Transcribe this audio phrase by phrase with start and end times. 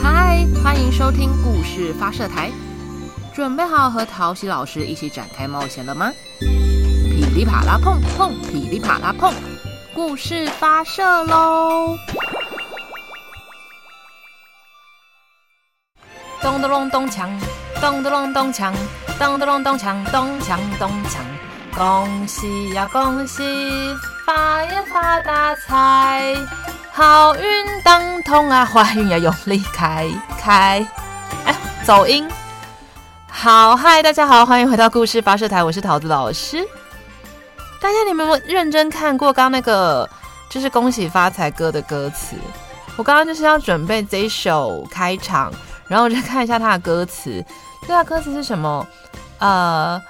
[0.00, 2.50] 嗨，欢迎收听故事发射台，
[3.34, 6.10] 准备好和陶喜老师一起展开冒险了吗？
[6.40, 9.34] 噼里啪啦碰碰，噼里啪啦碰，
[9.94, 11.98] 故事发射喽！
[16.40, 17.28] 咚咚隆咚锵，
[17.78, 18.72] 咚咚隆咚锵，
[19.18, 21.18] 咚咚隆咚锵，咚锵咚锵，
[21.76, 23.42] 恭喜呀恭喜，
[24.24, 26.34] 发呀发大财！
[26.94, 30.06] 好运当头啊，坏运要用力开
[30.38, 30.86] 开。
[31.46, 31.56] 哎，
[31.86, 32.28] 走音。
[33.26, 36.62] 好，嗨，大家好，欢迎回到故事发射台，我是桃子老师。
[37.80, 40.06] 大家，你们有认真看过刚那个
[40.50, 42.36] 就是恭喜发财歌的歌词？
[42.96, 45.50] 我刚刚就是要准备这一首开场，
[45.88, 47.42] 然后我就看一下它的歌词。
[47.88, 48.86] 这个歌词是什么？
[49.38, 50.00] 呃，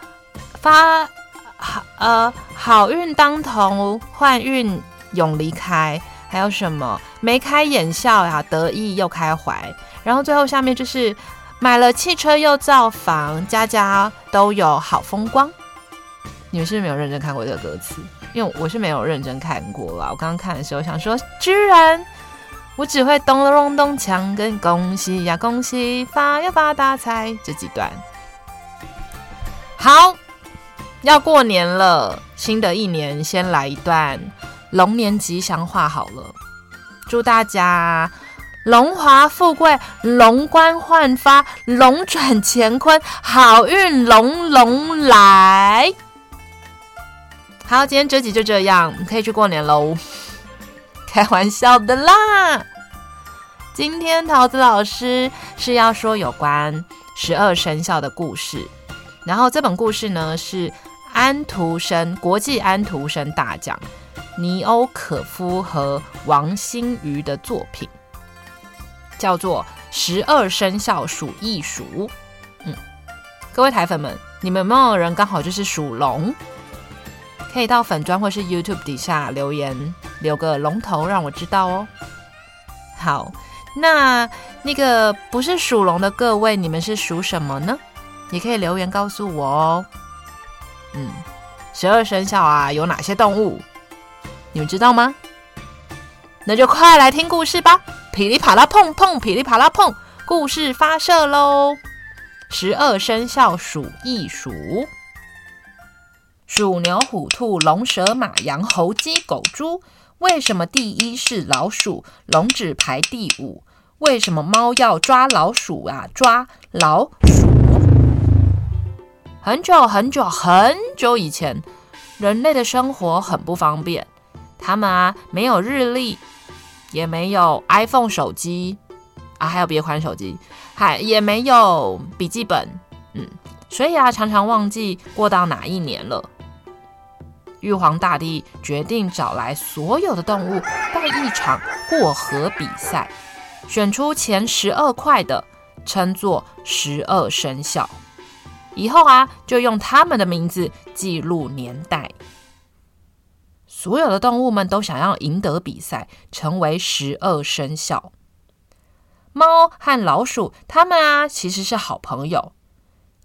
[0.60, 1.08] 发
[1.56, 6.02] 好呃好运当头，坏运永离开。
[6.32, 6.98] 还有什么？
[7.20, 9.70] 眉开眼笑呀，得意又开怀。
[10.02, 11.14] 然后最后下面就是
[11.58, 15.53] 买了汽车又造房，家家都有好风光。
[16.48, 17.97] 你们是不是没有认真看过这个歌词？
[18.33, 20.08] 因为我是没有认真看过啦。
[20.10, 22.03] 我刚刚看的时候想说，居然
[22.77, 27.92] 我只会咚咚咚锵跟恭喜呀恭喜发呀发大财这几段。
[29.77, 30.16] 好，
[31.03, 34.19] 要过年了，新的一年先来一段。
[34.73, 36.34] 龙年吉祥话好了，
[37.06, 38.11] 祝大家
[38.65, 45.93] 荣华富贵、龙冠焕发、龙转乾坤，好运龙龙来。
[47.67, 49.95] 好，今天这集就这样，可以去过年喽。
[51.06, 52.65] 开玩笑的啦。
[53.75, 56.83] 今天桃子老师是要说有关
[57.15, 58.67] 十二生肖的故事，
[59.27, 60.73] 然后这本故事呢是
[61.12, 63.78] 安徒生国际安徒生大奖。
[64.36, 67.88] 尼欧可夫和王新瑜的作品
[69.19, 71.84] 叫做《十二生肖属役鼠》。
[72.64, 72.75] 嗯，
[73.53, 76.34] 各位台粉们，你们有没有人刚好就是属龙？
[77.53, 81.87] 可以到粉专或是 YouTube 底下留言，留个龙头让我知道哦。
[82.99, 83.31] 好，
[83.76, 84.28] 那
[84.62, 87.78] 那个不是属龙的各位，你们是属什么呢？
[88.31, 89.87] 也可以留言告诉我哦。
[90.94, 91.10] 嗯，
[91.75, 93.60] 十二生肖啊，有哪些动物？
[94.52, 95.14] 你们知道吗？
[96.44, 97.80] 那就快来听故事吧！
[98.12, 99.94] 噼里啪啦碰碰，噼里啪啦碰，
[100.26, 101.76] 故事发射喽！
[102.50, 104.52] 十二生肖属役鼠：
[106.46, 109.82] 鼠、牛、虎、兔、龙、蛇、马、羊、猴、鸡、狗、猪。
[110.18, 112.04] 为什么第一是老鼠？
[112.26, 113.64] 龙只排第五。
[113.98, 116.06] 为什么猫要抓老鼠啊？
[116.12, 117.48] 抓老鼠。
[119.40, 121.62] 很久很久很久以前，
[122.19, 124.06] 人类的生活很不方便。
[124.62, 126.17] 他们啊，没有日历，
[126.93, 128.78] 也没有 iPhone 手机
[129.39, 130.39] 啊，还有别款手机，
[130.75, 132.69] 还也没有笔记本，
[133.15, 133.27] 嗯，
[133.69, 136.23] 所以啊，常常忘记过到哪一年了。
[137.61, 140.61] 玉皇大帝决定找来所有的动物
[140.93, 143.09] 办一场过河比赛，
[143.69, 145.44] 选出前十二块的，
[145.84, 147.89] 称作十二生肖，
[148.75, 152.11] 以后啊，就用他们的名字记录年代。
[153.82, 158.12] 所有的动物们都想要赢得比赛，成为十二生肖。
[159.32, 162.53] 猫和老鼠，它们啊其实是好朋友，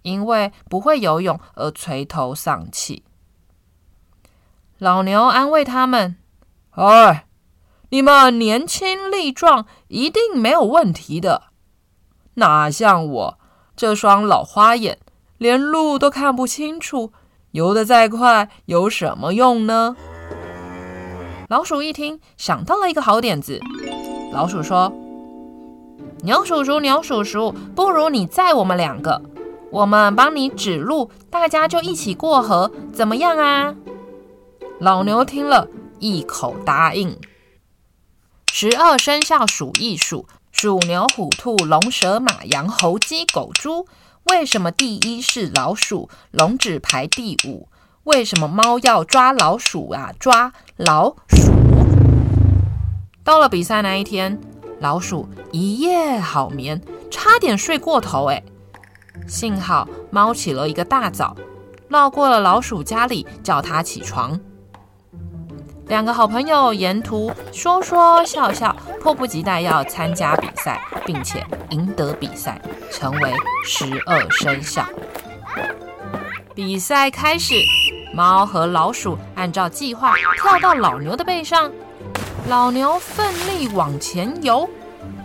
[0.02, 3.04] 因为不会游泳而垂头丧气。
[4.78, 6.16] 老牛安慰他们
[6.74, 7.26] ：“哎，
[7.90, 11.44] 你们年轻力壮，一定没有问题的。
[12.34, 13.38] 哪像我
[13.76, 14.98] 这双老花眼，
[15.36, 17.12] 连路都看不清楚，
[17.52, 19.96] 游得再快有什么用呢？”
[21.48, 23.58] 老鼠一听，想到了一个好点子。
[24.34, 24.92] 老鼠说
[26.20, 29.22] ：“牛叔叔，牛叔叔，不如你载我们两个，
[29.70, 33.74] 我们帮你指路，大家就一起过河，怎么样啊？”
[34.78, 37.18] 老牛听了一口答应。
[38.52, 43.86] 十二生肖数一数：鼠、牛、虎、兔、龙、蛇、马、羊、猴、鸡、狗、猪。
[44.24, 46.10] 为什么第一是老鼠？
[46.30, 47.68] 龙只排第五。
[48.08, 50.10] 为什么猫要抓老鼠啊？
[50.18, 51.52] 抓老鼠。
[53.22, 54.40] 到了比赛那一天，
[54.80, 58.24] 老鼠一夜好眠，差点睡过头。
[58.30, 58.42] 哎，
[59.26, 61.36] 幸好猫起了一个大早，
[61.88, 64.40] 绕过了老鼠家里，叫它起床。
[65.88, 72.58] 两个好朋友沿途说说笑笑，迫不及待要参加比赛，并且赢得比赛，
[72.90, 73.34] 成为
[73.66, 74.82] 十二生肖。
[76.54, 77.54] 比赛开始。
[78.18, 80.12] 猫和老鼠按照计划
[80.42, 81.70] 跳到老牛的背上，
[82.48, 84.68] 老牛奋力往前游，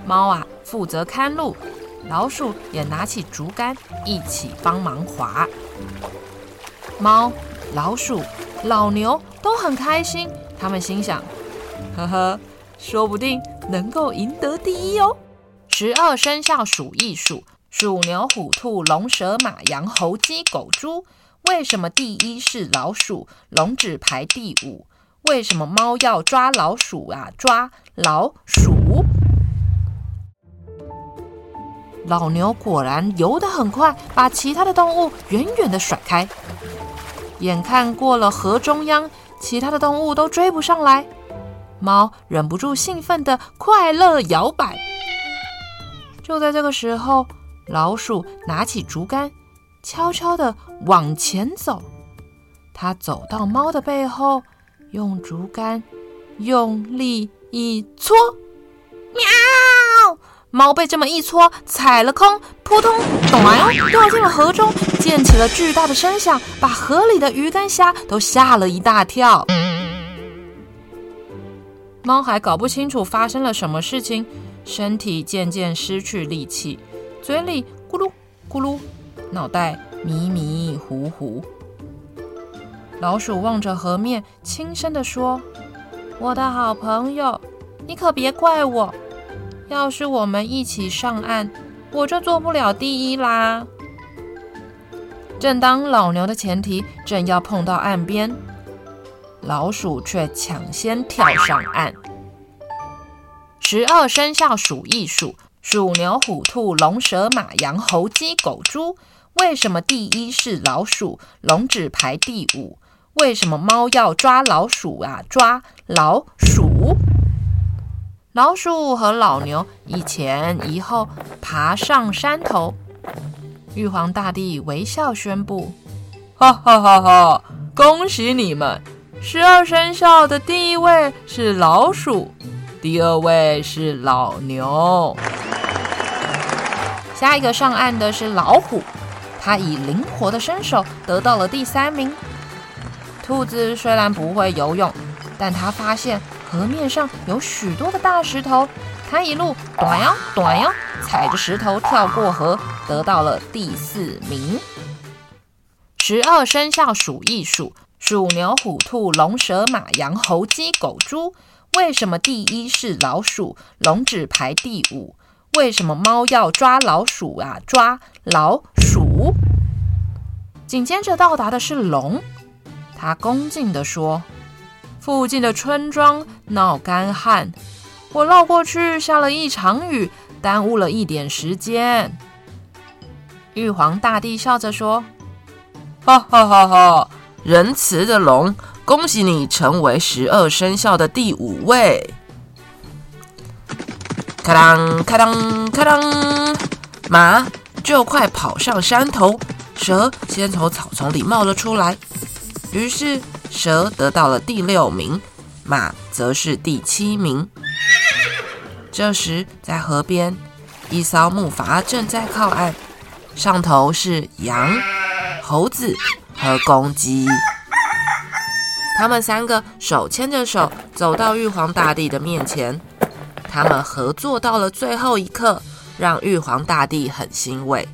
[0.05, 1.57] 猫啊负责看路，
[2.07, 3.75] 老鼠也拿起竹竿
[4.05, 5.47] 一起帮忙划。
[6.99, 7.31] 猫、
[7.73, 8.21] 老鼠、
[8.65, 10.29] 老牛都很开心，
[10.59, 11.19] 他们心想：
[11.97, 12.39] 呵呵，
[12.77, 15.17] 说不定能够赢得第一哦。
[15.69, 21.03] 十二生肖数一数：鼠、牛、虎、兔、龙、蛇、马、羊、猴、鸡、狗、猪。
[21.49, 24.87] 为什么第一是老鼠，龙只排第五？
[25.29, 27.29] 为什么猫要抓老鼠啊？
[27.37, 29.03] 抓老鼠。
[32.05, 36.27] 老牛果然游得很快，把其他的动物远远地甩开。
[37.39, 39.09] 眼看过了河中央，
[39.39, 41.05] 其他的动物都追不上来，
[41.79, 44.77] 猫忍不住兴奋地快乐摇摆。
[46.21, 47.27] 就在这个时候，
[47.67, 49.29] 老鼠拿起竹竿。
[49.83, 51.81] 悄悄地往前走，
[52.73, 54.41] 他走到猫的背后，
[54.91, 55.83] 用竹竿
[56.39, 58.15] 用力一搓，
[59.13, 60.17] 喵！
[60.51, 62.97] 猫被这么一搓，踩了空，扑通，
[63.29, 63.41] 咚，
[63.91, 64.71] 掉进了河中，
[65.01, 69.45] 溅起了巨大的声响，把河里的鱼跟虾都吓了一大跳。
[72.03, 74.25] 猫还搞不清楚发生了什么事情，
[74.63, 76.79] 身体渐渐失去力气，
[77.21, 78.09] 嘴里咕噜
[78.47, 78.79] 咕噜。
[79.31, 81.43] 脑袋迷迷糊糊，
[82.99, 85.41] 老鼠望着河面，轻声地说
[86.19, 87.39] ：“我的好朋友，
[87.87, 88.93] 你可别怪我。
[89.69, 91.49] 要是我们一起上岸，
[91.91, 93.65] 我就做不了第一啦。”
[95.39, 98.33] 正当老牛的前蹄正要碰到岸边，
[99.41, 101.93] 老鼠却抢先跳上岸。
[103.59, 108.97] 十二生肖数一数：鼠、牛、虎、兔、龙、蛇、马、羊、猴、鸡、狗、猪。
[109.35, 112.77] 为什么第一是老鼠，龙只排第五？
[113.13, 115.23] 为什么猫要抓老鼠啊？
[115.29, 116.97] 抓老鼠。
[118.33, 121.07] 老鼠和老牛一前一后
[121.41, 122.73] 爬上山头。
[123.73, 125.73] 玉皇大帝微笑宣布
[126.35, 127.43] ：“哈哈哈哈！
[127.73, 128.81] 恭喜你们！
[129.21, 132.31] 十二生肖的第一位是老鼠，
[132.83, 135.15] 第二位是老牛，
[137.15, 138.83] 下一个上岸的是老虎。”
[139.39, 142.13] 他以灵活的身手得到了第三名。
[143.25, 144.93] 兔子虽然不会游泳，
[145.37, 146.19] 但他发现
[146.51, 148.67] 河面上有许多的大石头，
[149.09, 150.69] 他一路短呀短呀，
[151.07, 154.59] 踩着石头跳过河，得到了第四名。
[155.99, 161.33] 十二生肖数一数：鼠、牛、虎、兔、龙、蛇、马、羊、猴、鸡、狗、猪。
[161.75, 165.15] 为什么第一是老鼠，龙只排第五？
[165.57, 167.57] 为什么猫要抓老鼠啊？
[167.65, 169.33] 抓老鼠。
[170.67, 172.21] 紧接着到达的是龙，
[172.95, 174.21] 他恭敬地说
[174.99, 177.51] ：“附近的村庄闹干旱，
[178.11, 180.11] 我绕过去下了一场雨，
[180.41, 182.15] 耽误了一点时间。”
[183.55, 185.03] 玉皇大帝笑着说
[186.05, 187.09] ：“哈哈哈哈！
[187.43, 188.55] 仁慈的龙，
[188.85, 192.13] 恭喜你成为十二生肖的第五位。”
[194.43, 196.57] 咔当咔当咔当，
[197.09, 197.47] 马
[197.81, 199.39] 就快跑上山头，
[199.75, 201.97] 蛇先从草丛里冒了出来，
[202.73, 205.21] 于是蛇得到了第六名，
[205.63, 207.47] 马则是第七名。
[208.91, 210.35] 这时，在河边，
[210.89, 212.75] 一艘木筏正在靠岸，
[213.35, 214.77] 上头是羊、
[215.41, 215.95] 猴子
[216.37, 217.25] 和公鸡，
[218.97, 222.79] 他们三个手牵着手走到玉皇大帝的面前。
[223.43, 225.61] 他们合作到了最后一刻，
[225.97, 227.87] 让玉皇大帝很欣慰。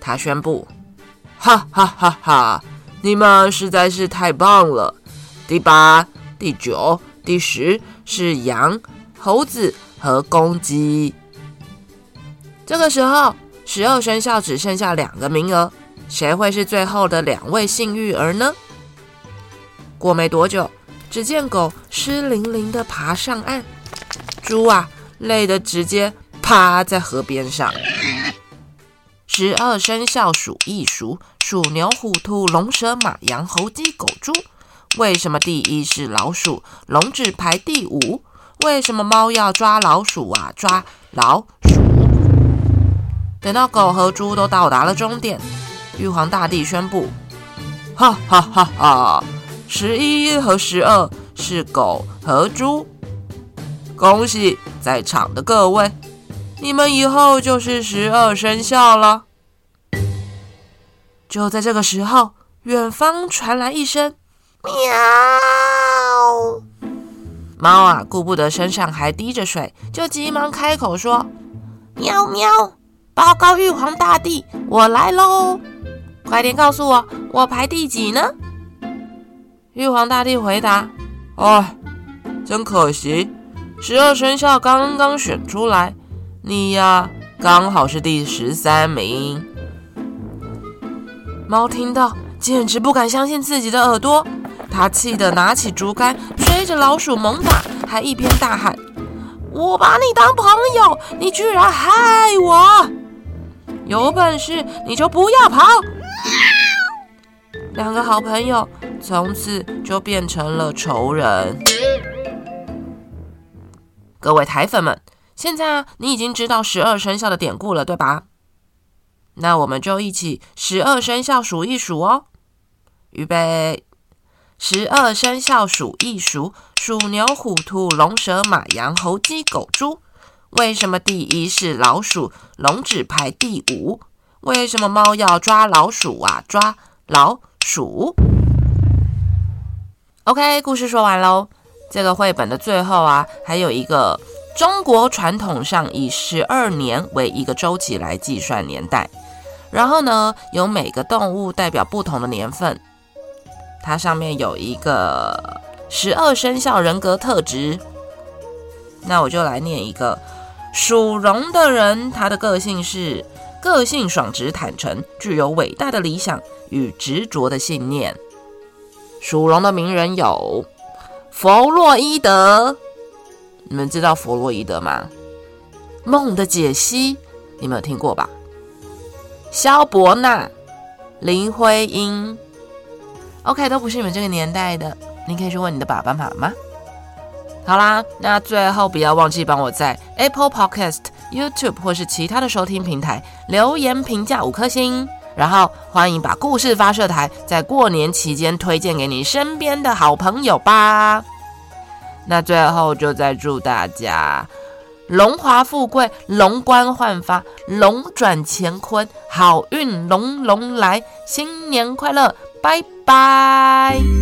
[0.00, 0.66] 他宣布
[1.38, 2.64] ：“哈哈哈哈！
[3.00, 4.94] 你们实在是太棒了！
[5.48, 6.06] 第八、
[6.38, 8.80] 第九、第十是羊、
[9.18, 11.14] 猴子和公鸡。”
[12.64, 13.34] 这个时候，
[13.66, 15.72] 十二生肖只剩下两个名额，
[16.08, 18.54] 谁会是最后的两位幸运儿呢？
[20.00, 20.70] 过没多久，
[21.10, 23.62] 只见狗湿淋淋地爬上岸。
[24.42, 24.88] 猪啊，
[25.18, 27.70] 累得直接趴在河边上。
[29.26, 34.32] 十二生肖数一数：鼠、牛、虎、兔、龙、蛇、马、羊、猴、鸡、狗、猪。
[34.96, 38.24] 为什么第一是老鼠，龙只排第五？
[38.64, 40.50] 为什么猫要抓老鼠啊？
[40.56, 41.78] 抓老鼠。
[43.42, 45.38] 等到狗和猪都到达了终点，
[45.98, 47.08] 玉皇大帝宣布：
[47.94, 49.24] 哈哈哈哈！
[49.72, 52.84] 十一和十二是狗和猪。
[53.94, 55.92] 恭喜在场的各位，
[56.60, 59.26] 你们以后就是十二生肖了。
[61.28, 62.32] 就在这个时候，
[62.64, 64.12] 远方传来一声
[64.64, 64.72] “喵”，
[67.56, 71.24] 猫啊，顾不得身上还滴着水，就急忙开口说
[71.94, 72.50] ：“喵喵，
[73.14, 75.60] 报告玉皇大帝，我来喽！
[76.24, 78.34] 快点告诉我，我排第几呢？”
[79.72, 80.90] 玉皇大帝回答
[81.38, 81.76] ：“哎，
[82.44, 83.30] 真可惜，
[83.80, 85.94] 十二生肖刚刚选出来，
[86.42, 87.08] 你呀，
[87.38, 89.46] 刚好是第十三名。”
[91.46, 94.26] 猫听到，简直不敢相信自己的耳朵，
[94.68, 98.76] 他气得拿起竹竿追着老鼠猛打，还一边大喊
[99.54, 102.90] ：“我把你当朋友，你居然害我！
[103.86, 105.64] 有本事你就不要跑！”
[107.74, 108.68] 两个好朋友
[109.00, 111.58] 从此就变成了仇人。
[114.20, 115.00] 各位台粉们，
[115.34, 118.24] 现在，你已经知道十二生肖的典故了，对吧？
[119.34, 122.26] 那我们就一起十二生肖数一数哦。
[123.10, 123.84] 预备，
[124.58, 130.02] 十二生肖数一数：鼠、牛、虎、兔、龙、蛇、马、羊、猴、鸡、狗、猪。
[130.50, 134.00] 为什么第一是老鼠，龙只排第五？
[134.40, 136.44] 为什么猫要抓老鼠啊？
[136.46, 136.76] 抓
[137.06, 138.14] 老鼠。
[140.30, 141.48] OK，故事说完喽。
[141.90, 144.20] 这个绘本的最后啊，还有一个
[144.56, 149.10] 中国传统上以十二年为一个周期来计算年代，
[149.72, 152.80] 然后呢，有每个动物代表不同的年份。
[153.82, 157.76] 它上面有一个十二生肖人格特质，
[159.06, 160.16] 那我就来念一个
[160.72, 163.24] 属龙的人，他的个性是
[163.60, 168.14] 个性爽直坦诚，具有伟大的理想与执着的信念。
[169.20, 170.64] 属龙的名人有
[171.30, 172.76] 弗洛伊德，
[173.64, 175.08] 你们知道弗洛伊德吗？
[176.04, 177.16] 梦的解析，
[177.60, 178.28] 你们有听过吧？
[179.50, 180.48] 萧伯纳、
[181.20, 182.38] 林徽因
[183.42, 184.96] ，OK，都不是你们这个年代的，
[185.28, 186.52] 你可以去问你的爸爸妈妈。
[187.66, 191.00] 好啦，那最后不要忘记帮我在 Apple Podcast、
[191.30, 195.06] YouTube 或是其他的收听平台留言评价五颗星。
[195.40, 201.24] 然后欢迎把故事发射台在过年期间推荐给你身边的好朋友吧。
[202.26, 204.46] 那最后就再祝大家
[205.06, 214.19] 荣华富贵、龙冠焕发、龙转乾坤、好运龙龙来，新年快乐，拜拜。